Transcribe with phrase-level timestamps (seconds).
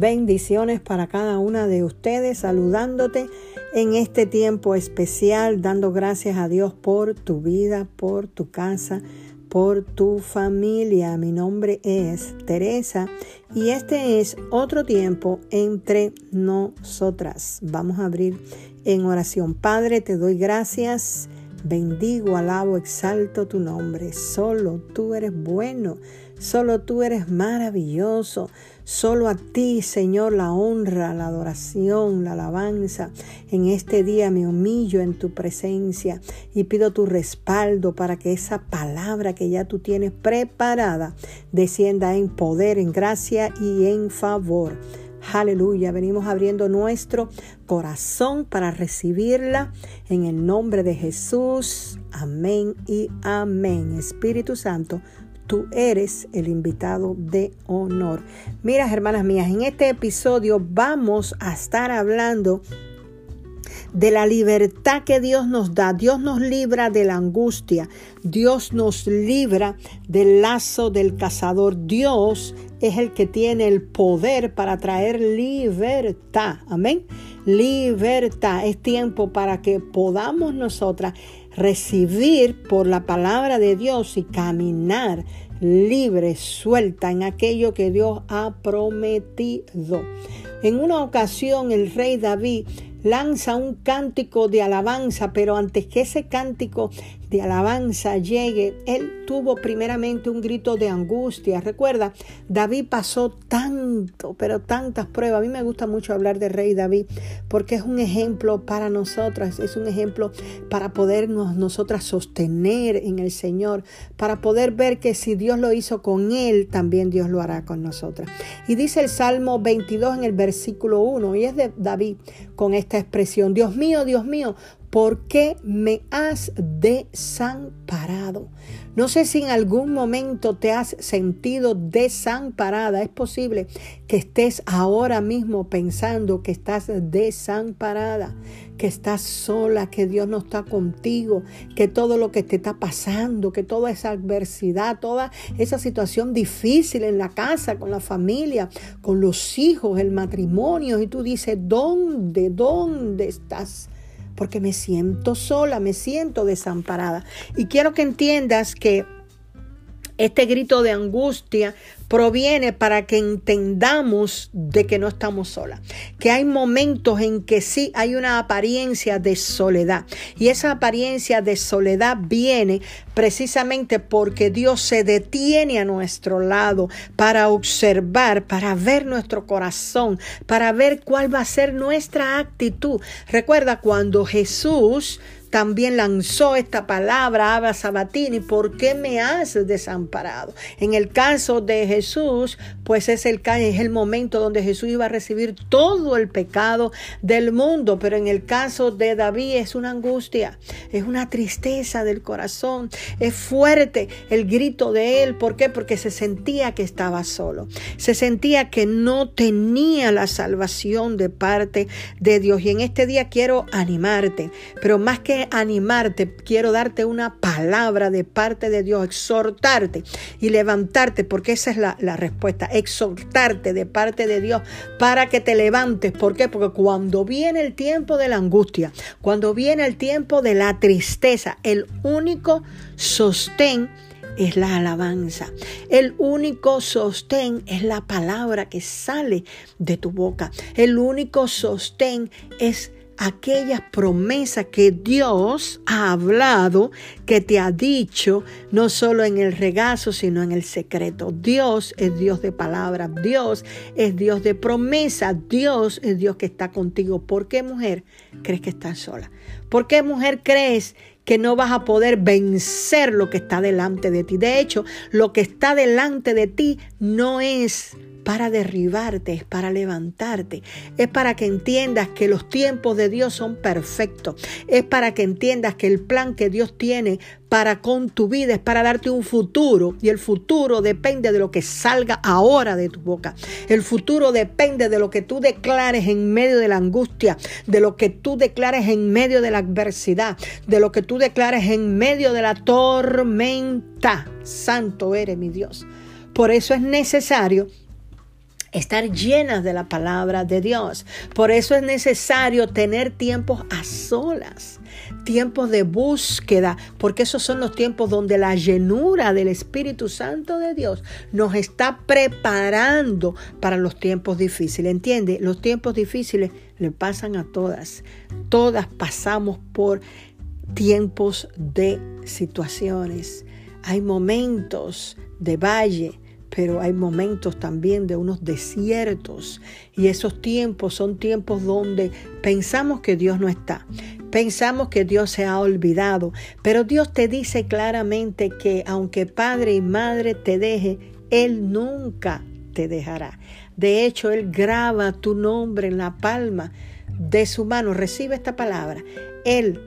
[0.00, 3.26] Bendiciones para cada una de ustedes, saludándote
[3.74, 9.02] en este tiempo especial, dando gracias a Dios por tu vida, por tu casa,
[9.48, 11.16] por tu familia.
[11.16, 13.08] Mi nombre es Teresa
[13.52, 17.58] y este es otro tiempo entre nosotras.
[17.62, 18.38] Vamos a abrir
[18.84, 19.54] en oración.
[19.54, 21.28] Padre, te doy gracias.
[21.64, 24.12] Bendigo, alabo, exalto tu nombre.
[24.12, 25.96] Solo tú eres bueno.
[26.38, 28.48] Solo tú eres maravilloso.
[28.84, 33.10] Solo a ti, Señor, la honra, la adoración, la alabanza.
[33.50, 36.22] En este día me humillo en tu presencia
[36.54, 41.14] y pido tu respaldo para que esa palabra que ya tú tienes preparada
[41.52, 44.78] descienda en poder, en gracia y en favor.
[45.32, 47.28] Aleluya, venimos abriendo nuestro
[47.66, 49.72] corazón para recibirla
[50.08, 51.98] en el nombre de Jesús.
[52.12, 53.96] Amén y amén.
[53.98, 55.02] Espíritu Santo,
[55.48, 58.22] tú eres el invitado de honor.
[58.62, 62.62] Mira, hermanas mías, en este episodio vamos a estar hablando
[63.92, 65.92] de la libertad que Dios nos da.
[65.92, 67.88] Dios nos libra de la angustia.
[68.22, 71.86] Dios nos libra del lazo del cazador.
[71.86, 76.56] Dios es el que tiene el poder para traer libertad.
[76.68, 77.06] Amén.
[77.46, 78.66] Libertad.
[78.66, 81.14] Es tiempo para que podamos nosotras
[81.56, 85.24] recibir por la palabra de Dios y caminar
[85.60, 90.02] libre, suelta en aquello que Dios ha prometido.
[90.62, 92.66] En una ocasión el rey David
[93.02, 96.90] lanza un cántico de alabanza, pero antes que ese cántico
[97.30, 101.60] de alabanza llegue, él tuvo primeramente un grito de angustia.
[101.60, 102.14] Recuerda,
[102.48, 105.38] David pasó tanto, pero tantas pruebas.
[105.38, 107.06] A mí me gusta mucho hablar de rey David
[107.48, 110.32] porque es un ejemplo para nosotras, es un ejemplo
[110.70, 113.84] para podernos nosotras sostener en el Señor,
[114.16, 117.82] para poder ver que si Dios lo hizo con él, también Dios lo hará con
[117.82, 118.28] nosotras.
[118.66, 122.16] Y dice el Salmo 22 en el versículo 1, y es de David
[122.56, 124.56] con esta expresión, Dios mío, Dios mío,
[124.90, 128.48] ¿Por qué me has desamparado?
[128.96, 133.02] No sé si en algún momento te has sentido desamparada.
[133.02, 133.66] Es posible
[134.06, 138.34] que estés ahora mismo pensando que estás desamparada,
[138.78, 141.42] que estás sola, que Dios no está contigo,
[141.76, 147.04] que todo lo que te está pasando, que toda esa adversidad, toda esa situación difícil
[147.04, 148.70] en la casa, con la familia,
[149.02, 153.90] con los hijos, el matrimonio, y tú dices, ¿dónde, dónde estás?
[154.38, 157.24] Porque me siento sola, me siento desamparada.
[157.56, 159.04] Y quiero que entiendas que
[160.16, 161.74] este grito de angustia
[162.08, 165.80] proviene para que entendamos de que no estamos solas,
[166.18, 170.04] que hay momentos en que sí hay una apariencia de soledad
[170.38, 172.80] y esa apariencia de soledad viene
[173.14, 180.72] precisamente porque Dios se detiene a nuestro lado para observar, para ver nuestro corazón, para
[180.72, 183.00] ver cuál va a ser nuestra actitud.
[183.28, 185.20] Recuerda cuando Jesús
[185.50, 190.54] también lanzó esta palabra, Abba Sabatini, ¿por qué me has desamparado?
[190.78, 195.08] En el caso de Jesús, pues es el, es el momento donde Jesús iba a
[195.08, 196.92] recibir todo el pecado
[197.22, 200.58] del mundo, pero en el caso de David es una angustia,
[200.92, 205.68] es una tristeza del corazón, es fuerte el grito de él, ¿por qué?
[205.68, 211.88] Porque se sentía que estaba solo, se sentía que no tenía la salvación de parte
[212.20, 212.60] de Dios.
[212.62, 214.50] Y en este día quiero animarte,
[214.80, 220.02] pero más que animarte, quiero darte una palabra de parte de Dios, exhortarte
[220.40, 224.62] y levantarte, porque esa es la, la respuesta, exhortarte de parte de Dios
[224.98, 226.12] para que te levantes.
[226.12, 226.48] ¿Por qué?
[226.48, 231.58] Porque cuando viene el tiempo de la angustia, cuando viene el tiempo de la tristeza,
[231.62, 232.62] el único
[232.96, 233.88] sostén
[234.38, 235.50] es la alabanza.
[235.90, 239.44] El único sostén es la palabra que sale
[239.78, 240.50] de tu boca.
[240.74, 246.92] El único sostén es aquellas promesas que Dios ha hablado,
[247.26, 251.32] que te ha dicho, no solo en el regazo, sino en el secreto.
[251.32, 253.64] Dios es Dios de palabras, Dios
[253.96, 257.20] es Dios de promesa, Dios es Dios que está contigo.
[257.20, 258.04] ¿Por qué mujer
[258.42, 259.30] crees que estás sola?
[259.68, 260.94] ¿Por qué mujer crees
[261.28, 264.38] que no vas a poder vencer lo que está delante de ti.
[264.38, 270.62] De hecho, lo que está delante de ti no es para derribarte, es para levantarte,
[270.98, 274.34] es para que entiendas que los tiempos de Dios son perfectos,
[274.66, 278.58] es para que entiendas que el plan que Dios tiene para con tu vida es
[278.58, 283.00] para darte un futuro y el futuro depende de lo que salga ahora de tu
[283.00, 283.34] boca.
[283.70, 287.96] El futuro depende de lo que tú declares en medio de la angustia, de lo
[287.96, 290.36] que tú declares en medio de la adversidad,
[290.66, 294.30] de lo que tú declares en medio de la tormenta.
[294.42, 295.86] Santo eres mi Dios.
[296.34, 297.68] Por eso es necesario
[298.78, 301.06] estar llenas de la palabra de Dios.
[301.34, 304.80] Por eso es necesario tener tiempos a solas,
[305.24, 310.74] tiempos de búsqueda, porque esos son los tiempos donde la llenura del Espíritu Santo de
[310.74, 311.02] Dios
[311.32, 314.90] nos está preparando para los tiempos difíciles.
[314.90, 315.38] ¿Entiende?
[315.40, 318.04] Los tiempos difíciles le pasan a todas.
[318.48, 320.00] Todas pasamos por
[320.74, 323.44] tiempos de situaciones.
[323.82, 326.20] Hay momentos de valle,
[326.54, 329.60] pero hay momentos también de unos desiertos
[329.96, 332.10] y esos tiempos son tiempos donde
[332.42, 333.86] pensamos que Dios no está,
[334.30, 339.80] pensamos que Dios se ha olvidado, pero Dios te dice claramente que aunque padre y
[339.80, 340.98] madre te deje,
[341.30, 342.42] Él nunca
[342.74, 343.38] te dejará.
[343.76, 346.72] De hecho, Él graba tu nombre en la palma
[347.18, 347.94] de su mano.
[347.94, 349.02] Recibe esta palabra.
[349.44, 349.80] Él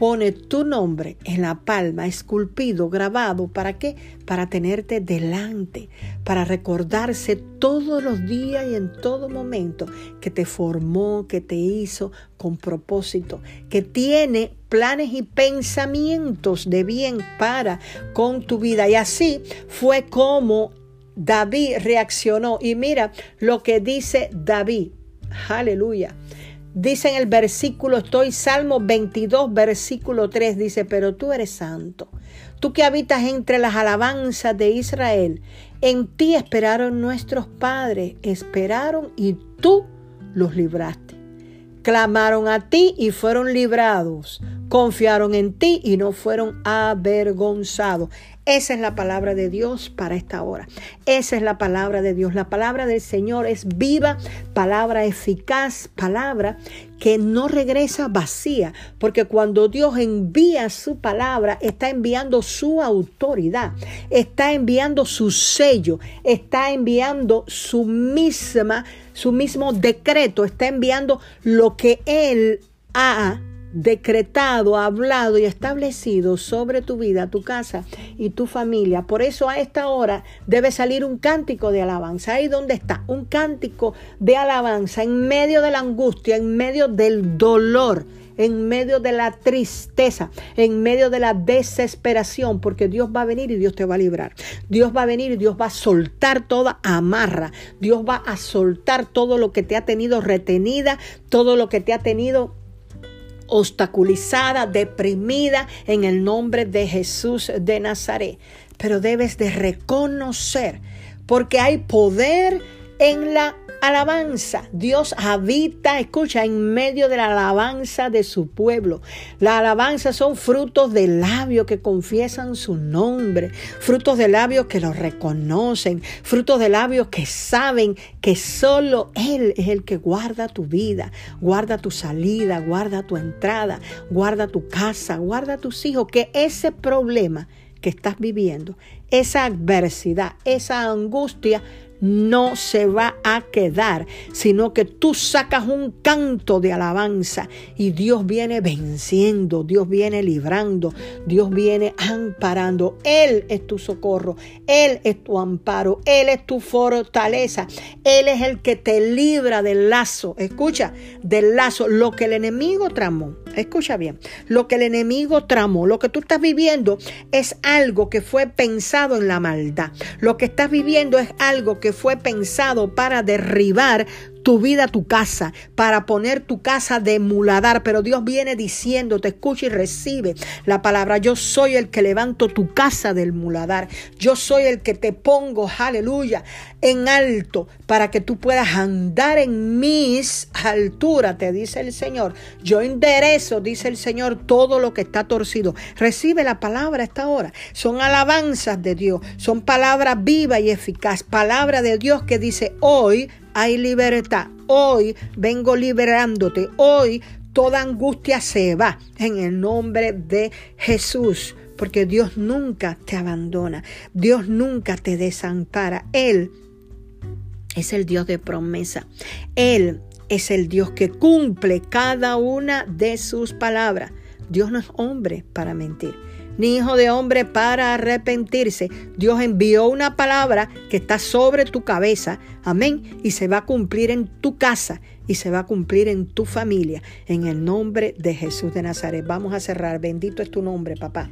[0.00, 3.48] pone tu nombre en la palma, esculpido, grabado.
[3.48, 3.96] ¿Para qué?
[4.24, 5.90] Para tenerte delante,
[6.24, 9.84] para recordarse todos los días y en todo momento
[10.22, 17.18] que te formó, que te hizo con propósito, que tiene planes y pensamientos de bien
[17.38, 17.78] para
[18.14, 18.88] con tu vida.
[18.88, 20.70] Y así fue como
[21.14, 22.58] David reaccionó.
[22.58, 24.92] Y mira lo que dice David.
[25.50, 26.14] Aleluya.
[26.74, 32.08] Dice en el versículo, estoy Salmo 22, versículo 3, dice, pero tú eres santo.
[32.60, 35.42] Tú que habitas entre las alabanzas de Israel,
[35.80, 39.84] en ti esperaron nuestros padres, esperaron y tú
[40.32, 41.16] los libraste.
[41.82, 44.40] Clamaron a ti y fueron librados.
[44.68, 48.10] Confiaron en ti y no fueron avergonzados.
[48.50, 50.66] Esa es la palabra de Dios para esta hora.
[51.06, 52.34] Esa es la palabra de Dios.
[52.34, 54.18] La palabra del Señor es viva,
[54.54, 56.58] palabra eficaz, palabra
[56.98, 63.70] que no regresa vacía, porque cuando Dios envía su palabra, está enviando su autoridad,
[64.10, 72.00] está enviando su sello, está enviando su misma, su mismo decreto, está enviando lo que
[72.04, 72.58] Él
[72.94, 73.40] ha
[73.72, 77.84] decretado, hablado y establecido sobre tu vida, tu casa
[78.18, 79.02] y tu familia.
[79.02, 82.34] Por eso a esta hora debe salir un cántico de alabanza.
[82.34, 87.38] Ahí donde está, un cántico de alabanza en medio de la angustia, en medio del
[87.38, 88.06] dolor
[88.40, 93.50] en medio de la tristeza, en medio de la desesperación, porque Dios va a venir
[93.50, 94.32] y Dios te va a librar.
[94.70, 97.52] Dios va a venir y Dios va a soltar toda amarra.
[97.80, 101.92] Dios va a soltar todo lo que te ha tenido retenida, todo lo que te
[101.92, 102.54] ha tenido
[103.50, 108.38] obstaculizada, deprimida en el nombre de Jesús de Nazaret.
[108.78, 110.80] Pero debes de reconocer,
[111.26, 112.62] porque hay poder
[112.98, 114.68] en la alabanza.
[114.72, 119.00] Dios habita, escucha, en medio de la alabanza de su pueblo.
[119.38, 123.50] La alabanza son frutos de labios que confiesan su nombre,
[123.80, 129.68] frutos de labios que lo reconocen, frutos de labios que saben que solo Él es
[129.68, 133.80] el que guarda tu vida, guarda tu salida, guarda tu entrada,
[134.10, 137.48] guarda tu casa, guarda tus hijos, que ese problema
[137.80, 138.76] que estás viviendo,
[139.10, 141.62] esa adversidad, esa angustia,
[142.00, 148.26] no se va a quedar, sino que tú sacas un canto de alabanza y Dios
[148.26, 150.92] viene venciendo, Dios viene librando,
[151.26, 152.98] Dios viene amparando.
[153.04, 154.36] Él es tu socorro,
[154.66, 157.66] Él es tu amparo, Él es tu fortaleza,
[158.04, 162.90] Él es el que te libra del lazo, escucha, del lazo, lo que el enemigo
[162.90, 163.36] tramó.
[163.56, 166.98] Escucha bien, lo que el enemigo tramó, lo que tú estás viviendo
[167.32, 169.90] es algo que fue pensado en la maldad.
[170.20, 174.06] Lo que estás viviendo es algo que fue pensado para derribar
[174.42, 177.82] tu vida, tu casa, para poner tu casa de muladar.
[177.82, 180.34] Pero Dios viene diciendo, te escucha y recibe
[180.66, 181.18] la palabra.
[181.18, 183.88] Yo soy el que levanto tu casa del muladar.
[184.18, 186.44] Yo soy el que te pongo, aleluya,
[186.80, 192.34] en alto para que tú puedas andar en mis alturas, te dice el Señor.
[192.62, 195.74] Yo enderezo, dice el Señor, todo lo que está torcido.
[195.96, 197.52] Recibe la palabra esta hora.
[197.72, 201.22] Son alabanzas de Dios, son palabras vivas y eficaz.
[201.22, 204.48] Palabra de Dios que dice, hoy hay libertad.
[204.66, 206.68] Hoy vengo liberándote.
[206.76, 211.56] Hoy toda angustia se va en el nombre de Jesús.
[211.76, 213.82] Porque Dios nunca te abandona.
[214.12, 216.04] Dios nunca te desampara.
[216.12, 216.50] Él
[217.74, 219.06] es el Dios de promesa.
[219.56, 224.12] Él es el Dios que cumple cada una de sus palabras.
[224.50, 226.14] Dios no es hombre para mentir
[226.58, 228.88] ni hijo de hombre para arrepentirse.
[229.16, 232.38] Dios envió una palabra que está sobre tu cabeza.
[232.64, 233.18] Amén.
[233.22, 236.44] Y se va a cumplir en tu casa, y se va a cumplir en tu
[236.44, 239.24] familia, en el nombre de Jesús de Nazaret.
[239.26, 240.00] Vamos a cerrar.
[240.00, 241.30] Bendito es tu nombre, papá.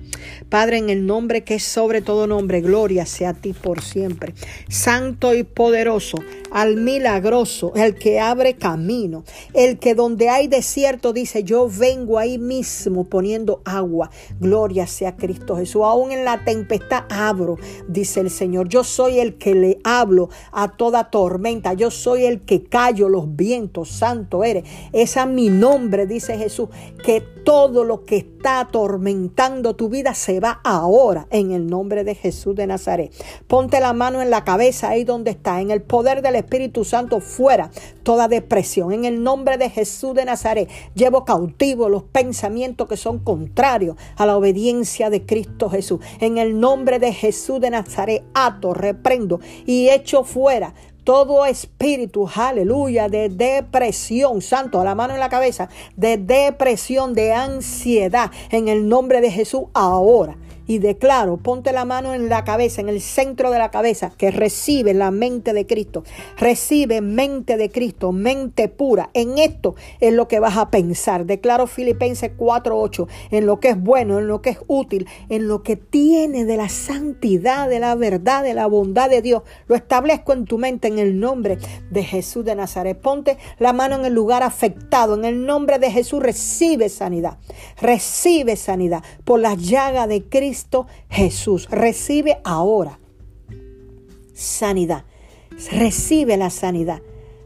[0.48, 4.34] Padre, en el nombre que es sobre todo nombre, gloria sea a ti por siempre.
[4.68, 6.18] Santo y poderoso,
[6.50, 12.38] al milagroso, el que abre camino, el que donde hay desierto dice, yo vengo ahí
[12.38, 14.10] mismo poniendo agua.
[14.40, 15.82] Gloria sea Cristo Jesús.
[15.82, 18.68] Aún en la tempestad abro, dice el Señor.
[18.68, 21.74] Yo soy el que le hablo a toda tormenta.
[21.74, 23.87] Yo soy el que callo los vientos.
[23.88, 24.64] Santo eres.
[24.92, 26.68] Es mi nombre, dice Jesús.
[27.04, 32.14] Que todo lo que está atormentando tu vida se va ahora en el nombre de
[32.14, 33.12] Jesús de Nazaret.
[33.46, 35.60] Ponte la mano en la cabeza ahí donde está.
[35.60, 37.70] En el poder del Espíritu Santo fuera
[38.02, 38.92] toda depresión.
[38.92, 44.26] En el nombre de Jesús de Nazaret llevo cautivo los pensamientos que son contrarios a
[44.26, 46.00] la obediencia de Cristo Jesús.
[46.20, 50.74] En el nombre de Jesús de Nazaret ato, reprendo y echo fuera
[51.08, 57.32] todo espíritu, aleluya, de depresión, santo, a la mano en la cabeza, de depresión, de
[57.32, 60.36] ansiedad, en el nombre de Jesús ahora
[60.68, 64.30] y declaro, ponte la mano en la cabeza, en el centro de la cabeza, que
[64.30, 66.04] recibe la mente de Cristo.
[66.36, 69.08] Recibe mente de Cristo, mente pura.
[69.14, 71.24] En esto es lo que vas a pensar.
[71.24, 75.62] Declaro Filipenses 4:8, en lo que es bueno, en lo que es útil, en lo
[75.62, 79.44] que tiene de la santidad, de la verdad, de la bondad de Dios.
[79.68, 81.56] Lo establezco en tu mente en el nombre
[81.90, 83.00] de Jesús de Nazaret.
[83.00, 85.14] Ponte la mano en el lugar afectado.
[85.14, 87.38] En el nombre de Jesús recibe sanidad.
[87.80, 90.57] Recibe sanidad por las llagas de Cristo
[91.08, 91.68] Jesús.
[91.70, 92.98] Recibe ahora
[94.38, 95.04] sanidad.
[95.72, 97.02] Recibe la sanidad.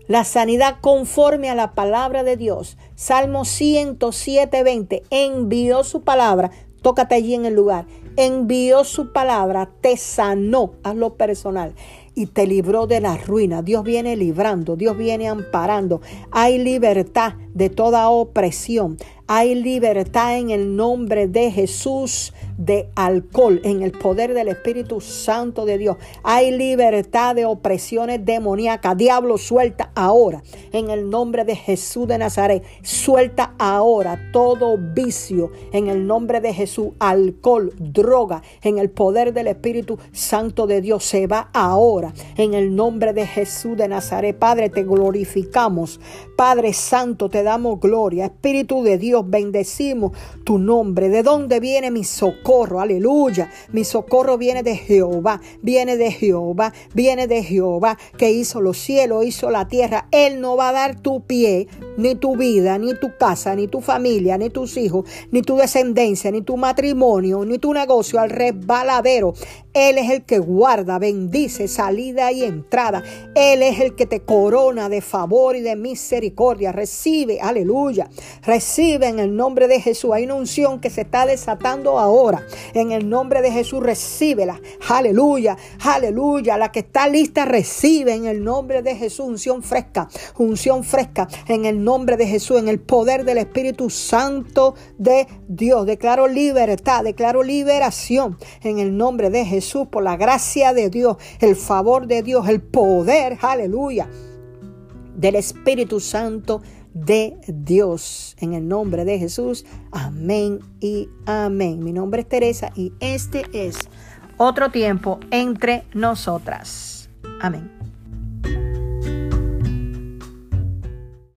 [0.06, 2.76] La sanidad conforme a la palabra de Dios.
[2.94, 5.02] Salmo 107, 20.
[5.10, 6.50] Envió su palabra.
[6.82, 7.86] Tócate allí en el lugar.
[8.16, 9.70] Envió su palabra.
[9.80, 10.72] Te sanó.
[10.82, 11.74] Hazlo personal
[12.14, 13.62] y te libró de la ruina.
[13.62, 16.00] Dios viene librando, Dios viene amparando.
[16.30, 18.98] Hay libertad de toda opresión.
[19.26, 25.64] Hay libertad en el nombre de Jesús de alcohol, en el poder del Espíritu Santo
[25.64, 25.96] de Dios.
[26.22, 28.96] Hay libertad de opresiones demoníacas.
[28.96, 30.42] Diablo, suelta ahora,
[30.72, 32.62] en el nombre de Jesús de Nazaret.
[32.82, 36.90] Suelta ahora todo vicio, en el nombre de Jesús.
[36.98, 41.04] Alcohol, droga, en el poder del Espíritu Santo de Dios.
[41.04, 44.38] Se va ahora, en el nombre de Jesús de Nazaret.
[44.38, 46.00] Padre, te glorificamos.
[46.36, 48.26] Padre Santo, te damos gloria.
[48.26, 50.12] Espíritu de Dios, bendecimos
[50.44, 51.08] tu nombre.
[51.08, 52.41] ¿De dónde viene mi socorro?
[52.44, 53.50] Aleluya.
[53.72, 59.24] Mi socorro viene de Jehová, viene de Jehová, viene de Jehová que hizo los cielos,
[59.24, 60.08] hizo la tierra.
[60.10, 63.80] Él no va a dar tu pie, ni tu vida, ni tu casa, ni tu
[63.80, 69.34] familia, ni tus hijos, ni tu descendencia, ni tu matrimonio, ni tu negocio al resbaladero.
[69.72, 73.02] Él es el que guarda, bendice salida y entrada.
[73.34, 76.72] Él es el que te corona de favor y de misericordia.
[76.72, 78.10] Recibe, aleluya.
[78.42, 80.12] Recibe en el nombre de Jesús.
[80.12, 82.31] Hay una unción que se está desatando ahora.
[82.74, 84.60] En el nombre de Jesús, recíbela.
[84.88, 86.56] Aleluya, aleluya.
[86.56, 89.26] La que está lista, recibe en el nombre de Jesús.
[89.26, 90.08] Unción fresca,
[90.38, 91.28] unción fresca.
[91.48, 95.86] En el nombre de Jesús, en el poder del Espíritu Santo de Dios.
[95.86, 99.88] Declaro libertad, declaro liberación en el nombre de Jesús.
[99.88, 104.08] Por la gracia de Dios, el favor de Dios, el poder, aleluya,
[105.16, 106.62] del Espíritu Santo
[106.94, 108.36] de Dios.
[108.38, 111.82] En el nombre de Jesús, amén y amén.
[111.82, 113.88] Mi nombre es Teresa y este es
[114.36, 117.10] otro tiempo entre nosotras.
[117.40, 117.81] Amén.